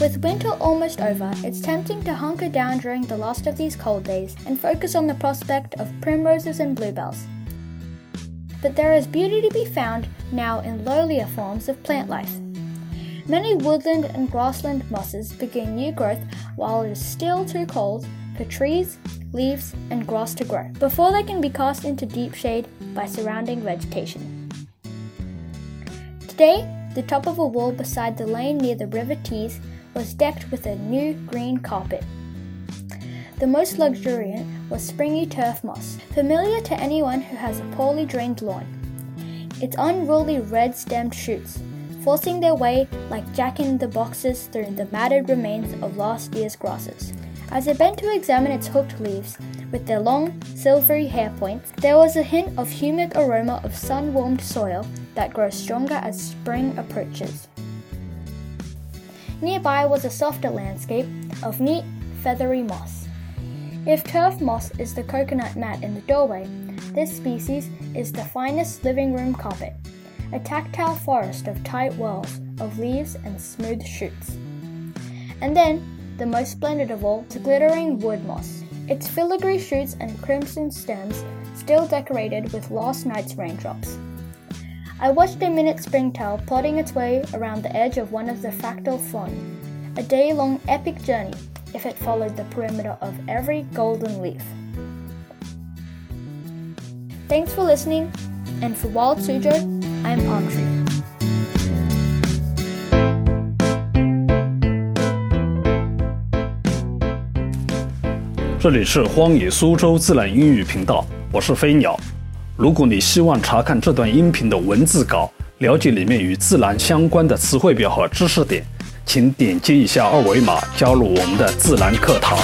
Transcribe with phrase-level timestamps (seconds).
[0.00, 4.04] With winter almost over, it's tempting to hunker down during the last of these cold
[4.04, 7.26] days and focus on the prospect of primroses and bluebells.
[8.62, 12.32] But there is beauty to be found now in lowlier forms of plant life.
[13.28, 16.24] Many woodland and grassland mosses begin new growth
[16.56, 18.06] while it is still too cold
[18.38, 18.98] for trees,
[19.34, 23.60] leaves, and grass to grow, before they can be cast into deep shade by surrounding
[23.60, 24.48] vegetation.
[26.26, 29.60] Today, the top of a wall beside the lane near the River Tees
[29.94, 32.04] was decked with a new green carpet.
[33.38, 38.42] The most luxuriant was springy turf moss, familiar to anyone who has a poorly drained
[38.42, 38.66] lawn.
[39.60, 41.58] Its unruly red stemmed shoots,
[42.04, 46.56] forcing their way like jack in the boxes through the matted remains of last year's
[46.56, 47.12] grasses.
[47.50, 49.36] As I bent to examine its hooked leaves,
[49.72, 54.12] with their long, silvery hair points, there was a hint of humid aroma of sun
[54.12, 57.48] warmed soil that grows stronger as spring approaches.
[59.40, 61.06] Nearby was a softer landscape
[61.42, 61.84] of neat,
[62.22, 63.08] feathery moss.
[63.86, 66.46] If turf moss is the coconut mat in the doorway,
[66.94, 69.72] this species is the finest living room carpet,
[70.32, 74.36] a tactile forest of tight whorls of leaves and smooth shoots.
[75.40, 80.20] And then, the most splendid of all, the glittering wood moss, its filigree shoots and
[80.22, 83.98] crimson stems still decorated with last night's raindrops.
[85.00, 88.48] I watched a minute springtail plodding its way around the edge of one of the
[88.48, 91.34] fractal fronds, a day long epic journey
[91.74, 94.42] if it followed the perimeter of every golden leaf.
[97.28, 98.12] Thanks for listening,
[98.60, 100.81] and for Wild Suzhou, I'm Palm Tree.
[108.62, 111.98] 这里是荒野苏州自然英语频道，我是飞鸟。
[112.56, 115.28] 如果你希望查看这段音频的文字稿，
[115.58, 118.64] 了解里面与自然相关的词汇表和知识点，
[119.04, 122.38] 请点击一下二维码加入我们的自然课堂。